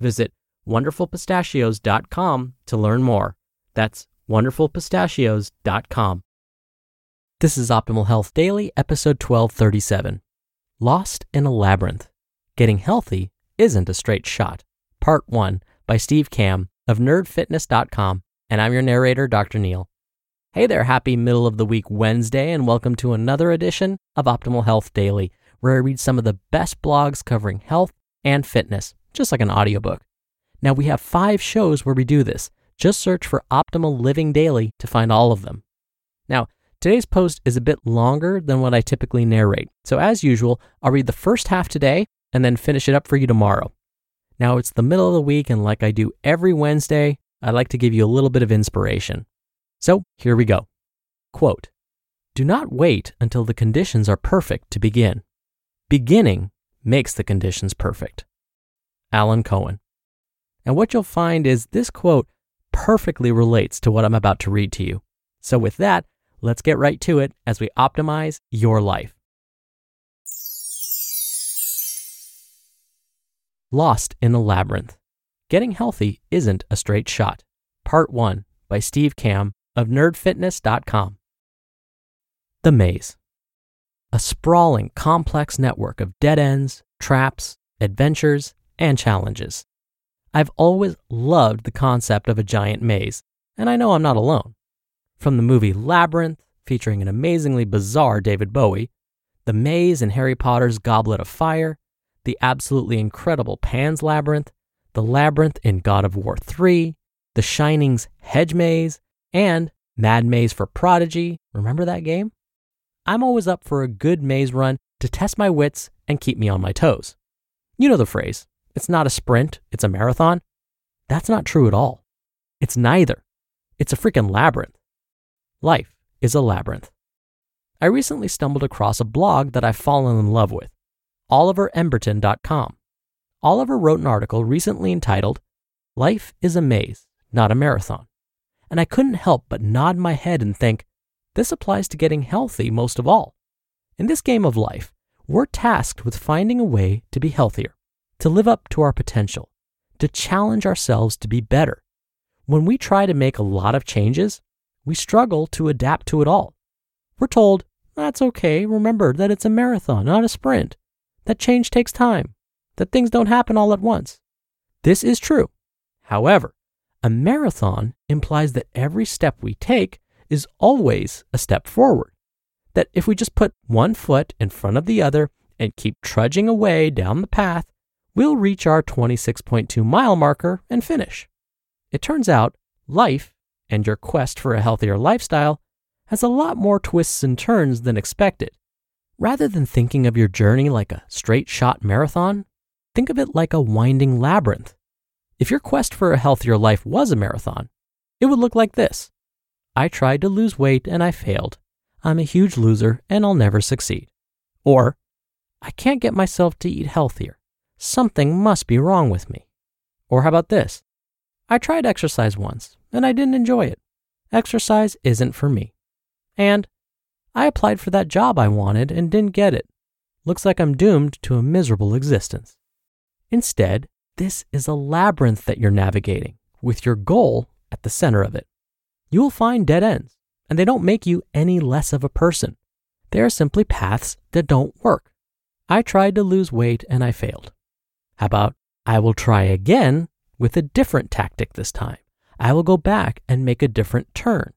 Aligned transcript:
Visit 0.00 0.32
wonderfulpistachios.com 0.66 2.54
to 2.66 2.76
learn 2.76 3.02
more. 3.02 3.36
That's 3.74 4.06
wonderfulpistachios.com. 4.28 6.22
This 7.40 7.56
is 7.56 7.70
Optimal 7.70 8.06
Health 8.08 8.34
Daily, 8.34 8.72
episode 8.76 9.22
1237. 9.22 10.20
Lost 10.80 11.26
in 11.32 11.46
a 11.46 11.52
Labyrinth. 11.52 12.08
Getting 12.56 12.78
Healthy 12.78 13.30
Isn't 13.56 13.88
a 13.88 13.94
Straight 13.94 14.26
Shot. 14.26 14.64
Part 15.00 15.24
1 15.26 15.62
by 15.86 15.96
Steve 15.96 16.30
Kamb 16.30 16.68
of 16.86 16.98
nerdfitness.com. 16.98 18.22
And 18.50 18.60
I'm 18.60 18.72
your 18.72 18.82
narrator, 18.82 19.28
Dr. 19.28 19.58
Neal. 19.58 19.88
Hey 20.52 20.66
there, 20.66 20.84
happy 20.84 21.16
middle 21.16 21.46
of 21.46 21.58
the 21.58 21.66
week 21.66 21.90
Wednesday, 21.90 22.50
and 22.50 22.66
welcome 22.66 22.96
to 22.96 23.12
another 23.12 23.52
edition 23.52 23.98
of 24.16 24.24
Optimal 24.24 24.64
Health 24.64 24.92
Daily, 24.92 25.30
where 25.60 25.74
I 25.74 25.78
read 25.78 26.00
some 26.00 26.18
of 26.18 26.24
the 26.24 26.38
best 26.50 26.80
blogs 26.82 27.24
covering 27.24 27.60
health 27.60 27.92
and 28.24 28.46
fitness, 28.46 28.94
just 29.12 29.32
like 29.32 29.40
an 29.40 29.50
audiobook. 29.50 30.02
Now, 30.60 30.72
we 30.72 30.86
have 30.86 31.00
five 31.00 31.40
shows 31.40 31.84
where 31.84 31.94
we 31.94 32.04
do 32.04 32.22
this. 32.22 32.50
Just 32.76 33.00
search 33.00 33.26
for 33.26 33.44
Optimal 33.50 34.00
Living 34.00 34.32
Daily 34.32 34.72
to 34.78 34.86
find 34.86 35.10
all 35.12 35.32
of 35.32 35.42
them. 35.42 35.62
Now, 36.28 36.48
today's 36.80 37.06
post 37.06 37.40
is 37.44 37.56
a 37.56 37.60
bit 37.60 37.78
longer 37.84 38.40
than 38.40 38.60
what 38.60 38.74
I 38.74 38.80
typically 38.80 39.24
narrate. 39.24 39.68
So, 39.84 39.98
as 39.98 40.24
usual, 40.24 40.60
I'll 40.82 40.92
read 40.92 41.06
the 41.06 41.12
first 41.12 41.48
half 41.48 41.68
today 41.68 42.06
and 42.32 42.44
then 42.44 42.56
finish 42.56 42.88
it 42.88 42.94
up 42.94 43.06
for 43.08 43.16
you 43.16 43.26
tomorrow. 43.26 43.72
Now, 44.38 44.58
it's 44.58 44.70
the 44.70 44.82
middle 44.82 45.08
of 45.08 45.14
the 45.14 45.20
week, 45.20 45.50
and 45.50 45.64
like 45.64 45.82
I 45.82 45.90
do 45.90 46.12
every 46.22 46.52
Wednesday, 46.52 47.18
I 47.42 47.50
like 47.50 47.68
to 47.68 47.78
give 47.78 47.94
you 47.94 48.04
a 48.04 48.06
little 48.06 48.30
bit 48.30 48.42
of 48.42 48.52
inspiration. 48.52 49.26
So, 49.80 50.04
here 50.16 50.36
we 50.36 50.44
go. 50.44 50.68
Quote 51.32 51.68
Do 52.34 52.44
not 52.44 52.72
wait 52.72 53.12
until 53.20 53.44
the 53.44 53.54
conditions 53.54 54.08
are 54.08 54.16
perfect 54.16 54.70
to 54.72 54.78
begin. 54.78 55.22
Beginning 55.88 56.50
makes 56.84 57.14
the 57.14 57.24
conditions 57.24 57.74
perfect. 57.74 58.24
Alan 59.12 59.42
Cohen. 59.42 59.80
And 60.64 60.76
what 60.76 60.92
you'll 60.92 61.02
find 61.02 61.46
is 61.46 61.66
this 61.72 61.90
quote 61.90 62.28
perfectly 62.72 63.32
relates 63.32 63.80
to 63.80 63.90
what 63.90 64.04
I'm 64.04 64.14
about 64.14 64.38
to 64.40 64.50
read 64.50 64.72
to 64.72 64.84
you. 64.84 65.02
So, 65.40 65.58
with 65.58 65.76
that, 65.78 66.04
let's 66.40 66.62
get 66.62 66.78
right 66.78 67.00
to 67.02 67.18
it 67.18 67.32
as 67.46 67.60
we 67.60 67.70
optimize 67.76 68.40
your 68.50 68.80
life. 68.80 69.14
Lost 73.70 74.14
in 74.20 74.34
a 74.34 74.40
Labyrinth. 74.40 74.96
Getting 75.50 75.72
Healthy 75.72 76.20
Isn't 76.30 76.64
a 76.70 76.76
Straight 76.76 77.08
Shot. 77.08 77.44
Part 77.84 78.10
1 78.10 78.44
by 78.68 78.78
Steve 78.78 79.16
Kamb 79.16 79.52
of 79.76 79.88
nerdfitness.com. 79.88 81.18
The 82.62 82.72
Maze. 82.72 83.16
A 84.12 84.18
sprawling, 84.18 84.90
complex 84.94 85.58
network 85.58 86.00
of 86.00 86.18
dead 86.18 86.38
ends, 86.38 86.82
traps, 86.98 87.58
adventures, 87.80 88.54
and 88.78 88.98
challenges. 88.98 89.66
I've 90.34 90.50
always 90.56 90.96
loved 91.10 91.64
the 91.64 91.70
concept 91.70 92.28
of 92.28 92.38
a 92.38 92.42
giant 92.42 92.82
maze, 92.82 93.22
and 93.56 93.70
I 93.70 93.76
know 93.76 93.92
I'm 93.92 94.02
not 94.02 94.16
alone. 94.16 94.54
From 95.18 95.36
the 95.36 95.42
movie 95.42 95.72
Labyrinth, 95.72 96.42
featuring 96.66 97.02
an 97.02 97.08
amazingly 97.08 97.64
bizarre 97.64 98.20
David 98.20 98.52
Bowie, 98.52 98.90
the 99.46 99.52
maze 99.52 100.02
in 100.02 100.10
Harry 100.10 100.34
Potter's 100.34 100.78
Goblet 100.78 101.20
of 101.20 101.28
Fire, 101.28 101.78
the 102.24 102.36
absolutely 102.42 103.00
incredible 103.00 103.56
Pan's 103.56 104.02
Labyrinth, 104.02 104.52
the 104.92 105.02
Labyrinth 105.02 105.58
in 105.62 105.78
God 105.78 106.04
of 106.04 106.16
War 106.16 106.36
3, 106.36 106.94
The 107.34 107.42
Shining's 107.42 108.08
Hedge 108.20 108.52
Maze, 108.52 109.00
and 109.32 109.70
Mad 109.96 110.26
Maze 110.26 110.52
for 110.52 110.66
Prodigy. 110.66 111.38
Remember 111.52 111.84
that 111.84 112.04
game? 112.04 112.32
I'm 113.06 113.22
always 113.22 113.48
up 113.48 113.64
for 113.64 113.82
a 113.82 113.88
good 113.88 114.22
maze 114.22 114.52
run 114.52 114.76
to 115.00 115.08
test 115.08 115.38
my 115.38 115.48
wits 115.48 115.88
and 116.06 116.20
keep 116.20 116.36
me 116.36 116.48
on 116.48 116.60
my 116.60 116.72
toes. 116.72 117.16
You 117.78 117.88
know 117.88 117.96
the 117.96 118.04
phrase 118.04 118.47
it's 118.78 118.88
not 118.88 119.08
a 119.08 119.10
sprint, 119.10 119.58
it's 119.72 119.82
a 119.82 119.88
marathon. 119.88 120.40
That's 121.08 121.28
not 121.28 121.44
true 121.44 121.66
at 121.66 121.74
all. 121.74 122.04
It's 122.60 122.76
neither. 122.76 123.24
It's 123.76 123.92
a 123.92 123.96
freaking 123.96 124.30
labyrinth. 124.30 124.78
Life 125.60 125.96
is 126.20 126.32
a 126.36 126.40
labyrinth. 126.40 126.92
I 127.80 127.86
recently 127.86 128.28
stumbled 128.28 128.62
across 128.62 129.00
a 129.00 129.04
blog 129.04 129.50
that 129.50 129.64
I've 129.64 129.74
fallen 129.74 130.16
in 130.20 130.30
love 130.30 130.52
with 130.52 130.70
oliveremberton.com. 131.28 132.76
Oliver 133.42 133.76
wrote 133.76 133.98
an 133.98 134.06
article 134.06 134.44
recently 134.44 134.92
entitled, 134.92 135.40
Life 135.96 136.32
is 136.40 136.54
a 136.54 136.62
Maze, 136.62 137.08
Not 137.32 137.50
a 137.50 137.56
Marathon. 137.56 138.06
And 138.70 138.78
I 138.78 138.84
couldn't 138.84 139.14
help 139.14 139.46
but 139.48 139.60
nod 139.60 139.96
my 139.96 140.12
head 140.12 140.40
and 140.40 140.56
think, 140.56 140.86
this 141.34 141.50
applies 141.50 141.88
to 141.88 141.96
getting 141.96 142.22
healthy 142.22 142.70
most 142.70 143.00
of 143.00 143.08
all. 143.08 143.34
In 143.98 144.06
this 144.06 144.20
game 144.20 144.44
of 144.44 144.56
life, 144.56 144.92
we're 145.26 145.46
tasked 145.46 146.04
with 146.04 146.16
finding 146.16 146.60
a 146.60 146.64
way 146.64 147.02
to 147.10 147.18
be 147.18 147.30
healthier, 147.30 147.74
to 148.20 148.28
live 148.28 148.48
up 148.48 148.68
to 148.70 148.80
our 148.82 148.92
potential, 148.92 149.50
to 149.98 150.08
challenge 150.08 150.66
ourselves 150.66 151.16
to 151.18 151.28
be 151.28 151.40
better. 151.40 151.82
When 152.46 152.64
we 152.64 152.78
try 152.78 153.06
to 153.06 153.14
make 153.14 153.38
a 153.38 153.42
lot 153.42 153.74
of 153.74 153.84
changes, 153.84 154.40
we 154.84 154.94
struggle 154.94 155.46
to 155.48 155.68
adapt 155.68 156.06
to 156.06 156.22
it 156.22 156.28
all. 156.28 156.54
We're 157.18 157.26
told, 157.26 157.64
that's 157.94 158.22
okay, 158.22 158.64
remember 158.64 159.12
that 159.12 159.30
it's 159.30 159.44
a 159.44 159.50
marathon, 159.50 160.06
not 160.06 160.24
a 160.24 160.28
sprint 160.28 160.76
that 161.28 161.38
change 161.38 161.70
takes 161.70 161.92
time, 161.92 162.34
that 162.76 162.90
things 162.90 163.10
don't 163.10 163.26
happen 163.26 163.56
all 163.56 163.72
at 163.72 163.80
once. 163.80 164.18
This 164.82 165.04
is 165.04 165.18
true. 165.18 165.50
However, 166.04 166.54
a 167.02 167.10
marathon 167.10 167.94
implies 168.08 168.54
that 168.54 168.66
every 168.74 169.04
step 169.04 169.36
we 169.42 169.54
take 169.54 170.00
is 170.30 170.46
always 170.58 171.24
a 171.32 171.38
step 171.38 171.66
forward. 171.66 172.12
That 172.72 172.88
if 172.94 173.06
we 173.06 173.14
just 173.14 173.34
put 173.34 173.52
one 173.66 173.94
foot 173.94 174.34
in 174.40 174.48
front 174.48 174.78
of 174.78 174.86
the 174.86 175.02
other 175.02 175.30
and 175.58 175.76
keep 175.76 175.96
trudging 176.00 176.48
away 176.48 176.88
down 176.88 177.20
the 177.20 177.26
path, 177.26 177.66
we'll 178.18 178.36
reach 178.36 178.66
our 178.66 178.82
26.2 178.82 179.84
mile 179.84 180.16
marker 180.16 180.60
and 180.68 180.82
finish. 180.82 181.28
It 181.92 182.02
turns 182.02 182.28
out 182.28 182.56
life 182.88 183.32
and 183.70 183.86
your 183.86 183.94
quest 183.94 184.40
for 184.40 184.54
a 184.54 184.60
healthier 184.60 184.98
lifestyle 184.98 185.60
has 186.08 186.24
a 186.24 186.28
lot 186.28 186.56
more 186.56 186.80
twists 186.80 187.22
and 187.22 187.38
turns 187.38 187.82
than 187.82 187.96
expected. 187.96 188.50
Rather 189.20 189.46
than 189.46 189.64
thinking 189.64 190.04
of 190.04 190.16
your 190.16 190.26
journey 190.26 190.68
like 190.68 190.90
a 190.90 191.04
straight 191.06 191.48
shot 191.48 191.84
marathon, 191.84 192.44
think 192.92 193.08
of 193.08 193.20
it 193.20 193.36
like 193.36 193.52
a 193.52 193.60
winding 193.60 194.18
labyrinth. 194.18 194.74
If 195.38 195.48
your 195.48 195.60
quest 195.60 195.94
for 195.94 196.12
a 196.12 196.18
healthier 196.18 196.58
life 196.58 196.84
was 196.84 197.12
a 197.12 197.16
marathon, 197.16 197.68
it 198.20 198.26
would 198.26 198.40
look 198.40 198.56
like 198.56 198.72
this 198.72 199.12
I 199.76 199.86
tried 199.86 200.22
to 200.22 200.28
lose 200.28 200.58
weight 200.58 200.88
and 200.88 201.04
I 201.04 201.12
failed. 201.12 201.58
I'm 202.02 202.18
a 202.18 202.24
huge 202.24 202.56
loser 202.56 203.00
and 203.08 203.24
I'll 203.24 203.34
never 203.34 203.60
succeed. 203.60 204.08
Or, 204.64 204.96
I 205.62 205.70
can't 205.70 206.02
get 206.02 206.14
myself 206.14 206.58
to 206.60 206.68
eat 206.68 206.86
healthier. 206.86 207.37
Something 207.78 208.36
must 208.36 208.66
be 208.66 208.78
wrong 208.78 209.08
with 209.08 209.30
me. 209.30 209.46
Or 210.08 210.22
how 210.22 210.28
about 210.28 210.48
this? 210.48 210.82
I 211.48 211.58
tried 211.58 211.86
exercise 211.86 212.36
once 212.36 212.76
and 212.92 213.06
I 213.06 213.12
didn't 213.12 213.34
enjoy 213.34 213.66
it. 213.66 213.78
Exercise 214.32 214.96
isn't 215.04 215.32
for 215.32 215.48
me. 215.48 215.72
And 216.36 216.66
I 217.34 217.46
applied 217.46 217.80
for 217.80 217.90
that 217.90 218.08
job 218.08 218.38
I 218.38 218.48
wanted 218.48 218.90
and 218.90 219.10
didn't 219.10 219.32
get 219.32 219.54
it. 219.54 219.66
Looks 220.24 220.44
like 220.44 220.60
I'm 220.60 220.76
doomed 220.76 221.22
to 221.22 221.36
a 221.36 221.42
miserable 221.42 221.94
existence. 221.94 222.56
Instead, 223.30 223.88
this 224.16 224.44
is 224.52 224.66
a 224.66 224.74
labyrinth 224.74 225.44
that 225.44 225.58
you're 225.58 225.70
navigating 225.70 226.36
with 226.60 226.84
your 226.84 226.96
goal 226.96 227.48
at 227.70 227.82
the 227.82 227.90
center 227.90 228.22
of 228.22 228.34
it. 228.34 228.46
You 229.10 229.22
will 229.22 229.30
find 229.30 229.66
dead 229.66 229.82
ends, 229.82 230.16
and 230.50 230.58
they 230.58 230.64
don't 230.64 230.84
make 230.84 231.06
you 231.06 231.22
any 231.32 231.60
less 231.60 231.92
of 231.92 232.04
a 232.04 232.08
person. 232.08 232.56
They 233.10 233.20
are 233.20 233.30
simply 233.30 233.64
paths 233.64 234.16
that 234.32 234.46
don't 234.46 234.74
work. 234.82 235.12
I 235.68 235.82
tried 235.82 236.14
to 236.16 236.22
lose 236.22 236.52
weight 236.52 236.84
and 236.90 237.04
I 237.04 237.12
failed. 237.12 237.52
How 238.18 238.26
about 238.26 238.54
I 238.84 238.98
will 238.98 239.14
try 239.14 239.42
again 239.42 240.08
with 240.38 240.56
a 240.56 240.62
different 240.62 241.10
tactic 241.10 241.52
this 241.52 241.70
time? 241.70 241.98
I 242.40 242.52
will 242.52 242.64
go 242.64 242.76
back 242.76 243.22
and 243.28 243.44
make 243.44 243.62
a 243.62 243.68
different 243.68 244.12
turn. 244.14 244.52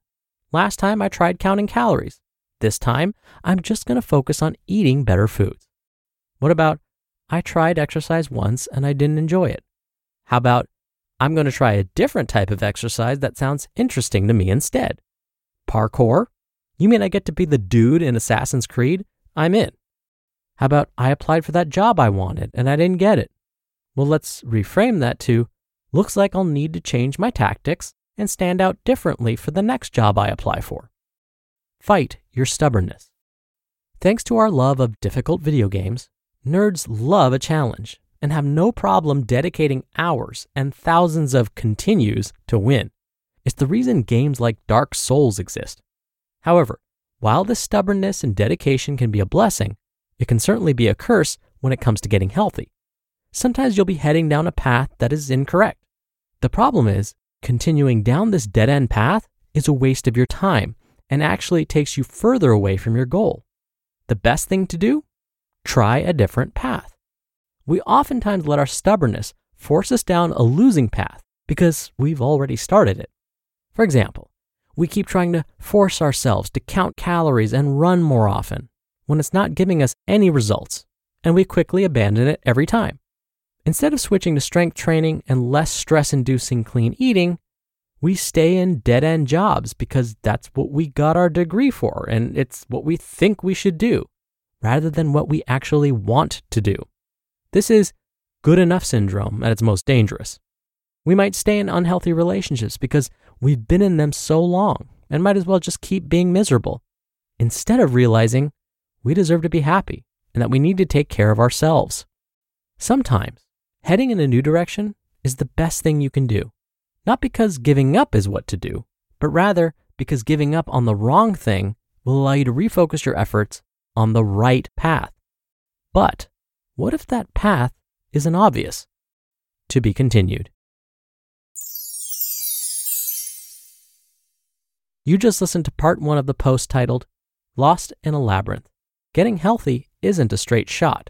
Last 0.52 0.80
time 0.80 1.02
I 1.02 1.10
tried 1.10 1.40
counting 1.40 1.68
calories. 1.68 2.20
This 2.60 2.80
time, 2.80 3.14
I'm 3.44 3.60
just 3.60 3.86
going 3.86 3.96
to 3.96 4.08
focus 4.08 4.42
on 4.42 4.56
eating 4.68 5.04
better 5.04 5.28
foods. 5.28 5.68
What 6.40 6.52
about 6.52 6.80
I 7.30 7.42
tried 7.42 7.78
exercise 7.78 8.32
once 8.32 8.68
and 8.68 8.86
I 8.86 8.94
didn't 8.94 9.20
enjoy 9.20 9.50
it? 9.50 9.64
How 10.26 10.38
about 10.38 10.68
I'm 11.20 11.36
going 11.36 11.46
to 11.46 11.52
try 11.52 11.74
a 11.74 11.84
different 11.84 12.30
type 12.30 12.50
of 12.50 12.64
exercise 12.64 13.20
that 13.20 13.38
sounds 13.38 13.68
interesting 13.76 14.28
to 14.28 14.34
me 14.34 14.50
instead? 14.50 15.02
Parkour? 15.70 16.28
You 16.78 16.90
mean 16.90 17.04
I 17.04 17.10
get 17.10 17.26
to 17.26 17.32
be 17.32 17.46
the 17.46 17.60
dude 17.60 18.02
in 18.02 18.16
Assassin's 18.16 18.66
Creed? 18.66 19.06
I'm 19.36 19.54
in. 19.54 19.72
How 20.56 20.66
about 20.66 20.90
I 20.98 21.12
applied 21.12 21.46
for 21.46 21.52
that 21.52 21.70
job 21.70 22.00
I 22.00 22.10
wanted 22.10 22.50
and 22.56 22.68
I 22.68 22.76
didn't 22.76 22.98
get 22.98 23.20
it? 23.20 23.32
Well, 23.96 24.08
let's 24.08 24.42
reframe 24.44 25.00
that 25.00 25.20
to 25.20 25.48
looks 25.92 26.16
like 26.16 26.36
I'll 26.36 26.44
need 26.44 26.74
to 26.74 26.82
change 26.82 27.20
my 27.20 27.30
tactics 27.30 27.94
and 28.18 28.30
stand 28.30 28.62
out 28.62 28.78
differently 28.86 29.36
for 29.36 29.52
the 29.52 29.62
next 29.62 29.94
job 29.94 30.18
I 30.18 30.28
apply 30.28 30.62
for. 30.62 30.90
Fight 31.82 32.18
your 32.32 32.46
stubbornness. 32.46 33.10
Thanks 34.00 34.24
to 34.26 34.38
our 34.38 34.50
love 34.50 34.80
of 34.80 35.00
difficult 35.00 35.42
video 35.42 35.68
games, 35.68 36.10
nerds 36.46 36.88
love 36.90 37.34
a 37.34 37.40
challenge 37.40 38.00
and 38.22 38.32
have 38.32 38.46
no 38.46 38.72
problem 38.72 39.24
dedicating 39.24 39.84
hours 39.98 40.48
and 40.56 40.74
thousands 40.74 41.34
of 41.34 41.56
continues 41.56 42.32
to 42.48 42.58
win. 42.58 42.92
It's 43.44 43.56
the 43.56 43.68
reason 43.68 44.04
games 44.04 44.40
like 44.40 44.66
Dark 44.68 44.94
Souls 44.96 45.40
exist. 45.40 45.82
However, 46.42 46.80
while 47.20 47.44
this 47.44 47.60
stubbornness 47.60 48.24
and 48.24 48.36
dedication 48.36 48.98
can 48.98 49.12
be 49.12 49.20
a 49.20 49.26
blessing, 49.26 49.76
it 50.18 50.28
can 50.28 50.40
certainly 50.40 50.74
be 50.74 50.88
a 50.88 50.96
curse 50.96 51.38
when 51.60 51.74
it 51.74 51.82
comes 51.82 52.02
to 52.02 52.10
getting 52.10 52.30
healthy. 52.30 52.72
Sometimes 53.34 53.78
you'll 53.78 53.86
be 53.86 53.96
heading 53.96 54.28
down 54.28 54.46
a 54.46 54.52
path 54.52 54.90
that 55.00 55.14
is 55.14 55.32
incorrect. 55.32 55.80
The 56.42 56.50
problem 56.50 56.88
is, 56.88 57.16
continuing 57.42 58.04
down 58.04 58.32
this 58.32 58.46
dead 58.46 58.70
end 58.70 58.90
path 58.90 59.28
is 59.54 59.68
a 59.68 59.74
waste 59.74 60.08
of 60.08 60.18
your 60.18 60.26
time 60.26 60.76
and 61.10 61.24
actually 61.24 61.66
takes 61.66 61.98
you 61.98 62.04
further 62.04 62.52
away 62.52 62.78
from 62.78 62.96
your 62.96 63.06
goal. 63.06 63.46
The 64.08 64.16
best 64.16 64.50
thing 64.50 64.68
to 64.68 64.78
do? 64.78 65.06
Try 65.64 66.00
a 66.00 66.14
different 66.14 66.54
path. 66.56 66.96
We 67.66 67.82
oftentimes 67.82 68.48
let 68.48 68.60
our 68.60 68.66
stubbornness 68.66 69.34
force 69.56 69.92
us 69.92 70.04
down 70.04 70.32
a 70.32 70.44
losing 70.44 70.90
path 70.90 71.22
because 71.48 71.92
we've 71.98 72.22
already 72.22 72.56
started 72.56 73.00
it. 73.00 73.10
For 73.74 73.84
example, 73.84 74.32
we 74.76 74.88
keep 74.88 75.06
trying 75.06 75.32
to 75.34 75.46
force 75.60 76.02
ourselves 76.02 76.50
to 76.52 76.60
count 76.60 76.98
calories 76.98 77.54
and 77.54 77.80
run 77.80 78.02
more 78.02 78.28
often 78.28 78.70
when 79.06 79.20
it's 79.20 79.34
not 79.34 79.56
giving 79.56 79.84
us 79.84 79.94
any 80.08 80.30
results, 80.30 80.86
and 81.24 81.36
we 81.36 81.44
quickly 81.44 81.84
abandon 81.84 82.28
it 82.28 82.42
every 82.46 82.66
time. 82.66 83.00
Instead 83.66 83.94
of 83.94 84.02
switching 84.02 84.36
to 84.36 84.42
strength 84.42 84.76
training 84.76 85.24
and 85.28 85.52
less 85.52 85.70
stress 85.70 86.14
inducing 86.14 86.64
clean 86.64 86.96
eating, 86.98 87.38
we 88.02 88.16
stay 88.16 88.58
in 88.58 88.80
dead 88.80 89.04
end 89.04 89.28
jobs 89.28 89.74
because 89.74 90.16
that's 90.24 90.48
what 90.56 90.72
we 90.72 90.88
got 90.88 91.16
our 91.16 91.30
degree 91.30 91.70
for 91.70 92.08
and 92.10 92.36
it's 92.36 92.66
what 92.68 92.84
we 92.84 92.98
think 92.98 93.44
we 93.44 93.54
should 93.54 93.78
do 93.78 94.06
rather 94.62 94.90
than 94.90 95.14
what 95.14 95.30
we 95.30 95.44
actually 95.48 95.92
want 95.92 96.42
to 96.50 96.60
do. 96.60 96.76
This 97.52 97.70
is 97.70 97.94
good 98.42 98.58
enough 98.58 98.84
syndrome 98.84 99.44
at 99.44 99.52
its 99.52 99.62
most 99.62 99.86
dangerous. 99.86 100.40
We 101.06 101.14
might 101.14 101.36
stay 101.36 101.60
in 101.60 101.70
unhealthy 101.70 102.14
relationships 102.14 102.78
because 102.78 103.10
we've 103.40 103.68
been 103.68 103.82
in 103.82 103.98
them 103.98 104.12
so 104.12 104.44
long 104.44 104.90
and 105.10 105.22
might 105.24 105.38
as 105.38 105.46
well 105.46 105.60
just 105.60 105.82
keep 105.82 106.10
being 106.10 106.34
miserable 106.34 106.82
instead 107.40 107.80
of 107.80 107.94
realizing 107.94 108.52
we 109.04 109.14
deserve 109.14 109.44
to 109.44 109.50
be 109.50 109.62
happy 109.62 110.04
and 110.34 110.42
that 110.42 110.50
we 110.50 110.60
need 110.60 110.78
to 110.78 110.86
take 110.86 111.10
care 111.10 111.30
of 111.30 111.40
ourselves. 111.40 112.06
Sometimes 112.78 113.46
heading 113.84 114.12
in 114.12 114.20
a 114.20 114.28
new 114.28 114.42
direction 114.42 114.96
is 115.24 115.36
the 115.36 115.46
best 115.46 115.82
thing 115.82 116.02
you 116.02 116.10
can 116.10 116.28
do, 116.28 116.52
not 117.06 117.22
because 117.22 117.58
giving 117.58 117.98
up 117.98 118.16
is 118.16 118.30
what 118.30 118.48
to 118.48 118.58
do, 118.58 118.86
but 119.20 119.30
rather 119.30 119.74
because 119.98 120.24
giving 120.24 120.56
up 120.56 120.66
on 120.70 120.86
the 120.86 120.96
wrong 120.96 121.34
thing 121.34 121.76
will 122.04 122.22
allow 122.22 122.34
you 122.34 122.46
to 122.46 122.54
refocus 122.54 123.06
your 123.06 123.18
efforts 123.18 123.62
on 123.96 124.14
the 124.14 124.24
right 124.24 124.70
path. 124.76 125.12
But 125.94 126.28
what 126.76 126.94
if 126.94 127.06
that 127.08 127.34
path 127.34 127.74
isn't 128.14 128.36
obvious? 128.36 128.88
To 129.70 129.82
be 129.82 129.94
continued. 129.94 130.50
You 135.04 135.18
just 135.18 135.42
listened 135.42 135.66
to 135.66 135.72
part 135.72 136.00
one 136.00 136.18
of 136.18 136.28
the 136.28 136.34
post 136.34 136.70
titled 136.70 137.08
Lost 137.56 137.94
in 138.04 138.14
a 138.14 138.22
Labyrinth 138.22 138.70
Getting 139.14 139.38
Healthy 139.38 139.90
Isn't 140.02 140.32
a 140.32 140.38
Straight 140.38 140.70
Shot 140.70 141.10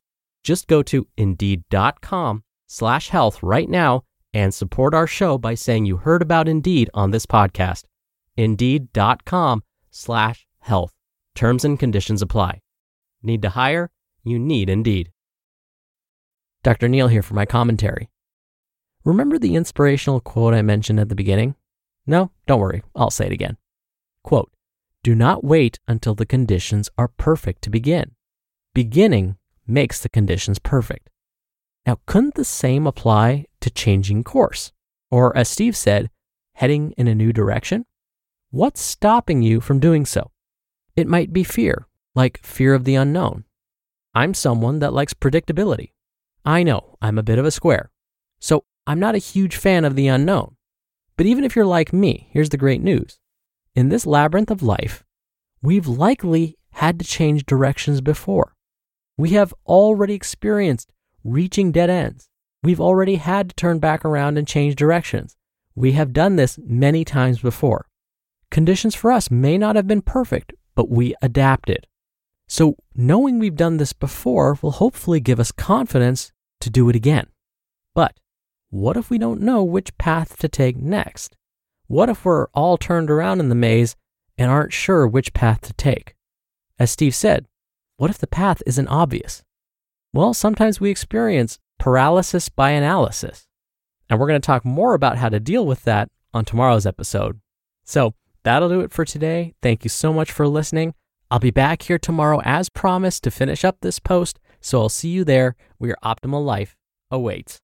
Just 0.43 0.67
go 0.67 0.81
to 0.83 1.07
indeed.com 1.17 2.43
slash 2.67 3.09
health 3.09 3.41
right 3.43 3.69
now 3.69 4.03
and 4.33 4.53
support 4.53 4.93
our 4.93 5.07
show 5.07 5.37
by 5.37 5.55
saying 5.55 5.85
you 5.85 5.97
heard 5.97 6.21
about 6.21 6.47
Indeed 6.47 6.89
on 6.93 7.11
this 7.11 7.25
podcast. 7.25 7.83
Indeed.com 8.37 9.63
slash 9.89 10.47
health. 10.59 10.93
Terms 11.35 11.65
and 11.65 11.79
conditions 11.79 12.21
apply. 12.21 12.61
Need 13.21 13.41
to 13.41 13.49
hire? 13.49 13.91
You 14.23 14.39
need 14.39 14.69
Indeed. 14.69 15.11
Dr. 16.63 16.87
Neal 16.87 17.07
here 17.07 17.23
for 17.23 17.33
my 17.33 17.45
commentary. 17.45 18.09
Remember 19.03 19.39
the 19.39 19.55
inspirational 19.55 20.19
quote 20.19 20.53
I 20.53 20.61
mentioned 20.61 20.99
at 20.99 21.09
the 21.09 21.15
beginning? 21.15 21.55
No, 22.05 22.31
don't 22.45 22.59
worry, 22.59 22.83
I'll 22.95 23.09
say 23.09 23.25
it 23.25 23.31
again. 23.31 23.57
Quote, 24.23 24.51
do 25.03 25.15
not 25.15 25.43
wait 25.43 25.79
until 25.87 26.13
the 26.13 26.25
conditions 26.25 26.89
are 26.97 27.07
perfect 27.07 27.63
to 27.63 27.71
begin. 27.71 28.11
Beginning 28.75 29.37
makes 29.71 29.99
the 29.99 30.09
conditions 30.09 30.59
perfect. 30.59 31.09
Now, 31.85 31.99
couldn't 32.05 32.35
the 32.35 32.45
same 32.45 32.85
apply 32.85 33.45
to 33.61 33.69
changing 33.69 34.23
course? 34.23 34.71
Or, 35.09 35.35
as 35.35 35.49
Steve 35.49 35.75
said, 35.75 36.09
heading 36.55 36.93
in 36.97 37.07
a 37.07 37.15
new 37.15 37.33
direction? 37.33 37.85
What's 38.51 38.81
stopping 38.81 39.41
you 39.41 39.61
from 39.61 39.79
doing 39.79 40.05
so? 40.05 40.31
It 40.95 41.07
might 41.07 41.33
be 41.33 41.43
fear, 41.43 41.87
like 42.13 42.45
fear 42.45 42.73
of 42.73 42.83
the 42.83 42.95
unknown. 42.95 43.45
I'm 44.13 44.33
someone 44.33 44.79
that 44.79 44.93
likes 44.93 45.13
predictability. 45.13 45.93
I 46.45 46.63
know 46.63 46.97
I'm 47.01 47.17
a 47.17 47.23
bit 47.23 47.39
of 47.39 47.45
a 47.45 47.51
square, 47.51 47.91
so 48.39 48.65
I'm 48.85 48.99
not 48.99 49.15
a 49.15 49.19
huge 49.19 49.55
fan 49.55 49.85
of 49.85 49.95
the 49.95 50.07
unknown. 50.07 50.57
But 51.15 51.25
even 51.25 51.43
if 51.43 51.55
you're 51.55 51.65
like 51.65 51.93
me, 51.93 52.29
here's 52.31 52.49
the 52.49 52.57
great 52.57 52.81
news. 52.81 53.19
In 53.73 53.89
this 53.89 54.05
labyrinth 54.05 54.51
of 54.51 54.61
life, 54.61 55.03
we've 55.61 55.87
likely 55.87 56.57
had 56.71 56.99
to 56.99 57.05
change 57.05 57.45
directions 57.45 58.01
before. 58.01 58.55
We 59.21 59.33
have 59.33 59.53
already 59.67 60.15
experienced 60.15 60.91
reaching 61.23 61.71
dead 61.71 61.91
ends. 61.91 62.27
We've 62.63 62.81
already 62.81 63.17
had 63.17 63.49
to 63.49 63.55
turn 63.55 63.77
back 63.77 64.03
around 64.03 64.39
and 64.39 64.47
change 64.47 64.75
directions. 64.75 65.37
We 65.75 65.91
have 65.91 66.11
done 66.11 66.37
this 66.37 66.57
many 66.63 67.05
times 67.05 67.39
before. 67.39 67.85
conditions 68.49 68.95
for 68.95 69.11
us 69.11 69.29
may 69.29 69.59
not 69.59 69.75
have 69.75 69.85
been 69.85 70.01
perfect, 70.01 70.53
but 70.73 70.89
we 70.89 71.13
adapted. 71.21 71.85
So, 72.47 72.77
knowing 72.95 73.37
we've 73.37 73.55
done 73.55 73.77
this 73.77 73.93
before 73.93 74.57
will 74.59 74.71
hopefully 74.71 75.19
give 75.19 75.39
us 75.39 75.51
confidence 75.51 76.31
to 76.59 76.71
do 76.71 76.89
it 76.89 76.95
again. 76.95 77.27
But 77.93 78.17
what 78.71 78.97
if 78.97 79.11
we 79.11 79.19
don't 79.19 79.41
know 79.41 79.63
which 79.63 79.95
path 79.99 80.39
to 80.39 80.49
take 80.49 80.77
next? 80.77 81.37
What 81.85 82.09
if 82.09 82.25
we're 82.25 82.47
all 82.55 82.75
turned 82.75 83.11
around 83.11 83.39
in 83.39 83.49
the 83.49 83.63
maze 83.69 83.95
and 84.35 84.49
aren't 84.49 84.73
sure 84.73 85.07
which 85.07 85.31
path 85.35 85.61
to 85.61 85.73
take? 85.73 86.15
As 86.79 86.89
Steve 86.89 87.13
said, 87.13 87.45
what 88.01 88.09
if 88.09 88.17
the 88.17 88.25
path 88.25 88.63
isn't 88.65 88.87
obvious? 88.87 89.43
Well, 90.11 90.33
sometimes 90.33 90.81
we 90.81 90.89
experience 90.89 91.59
paralysis 91.77 92.49
by 92.49 92.71
analysis. 92.71 93.45
And 94.09 94.19
we're 94.19 94.25
going 94.25 94.41
to 94.41 94.43
talk 94.43 94.65
more 94.65 94.95
about 94.95 95.19
how 95.19 95.29
to 95.29 95.39
deal 95.39 95.67
with 95.67 95.83
that 95.83 96.09
on 96.33 96.43
tomorrow's 96.43 96.87
episode. 96.87 97.39
So 97.83 98.15
that'll 98.41 98.69
do 98.69 98.79
it 98.79 98.91
for 98.91 99.05
today. 99.05 99.53
Thank 99.61 99.83
you 99.83 99.91
so 99.91 100.11
much 100.11 100.31
for 100.31 100.47
listening. 100.47 100.95
I'll 101.29 101.37
be 101.37 101.51
back 101.51 101.83
here 101.83 101.99
tomorrow 101.99 102.41
as 102.43 102.69
promised 102.69 103.23
to 103.25 103.29
finish 103.29 103.63
up 103.63 103.77
this 103.81 103.99
post. 103.99 104.39
So 104.61 104.81
I'll 104.81 104.89
see 104.89 105.09
you 105.09 105.23
there 105.23 105.55
where 105.77 105.89
your 105.89 105.97
optimal 106.03 106.43
life 106.43 106.75
awaits. 107.11 107.61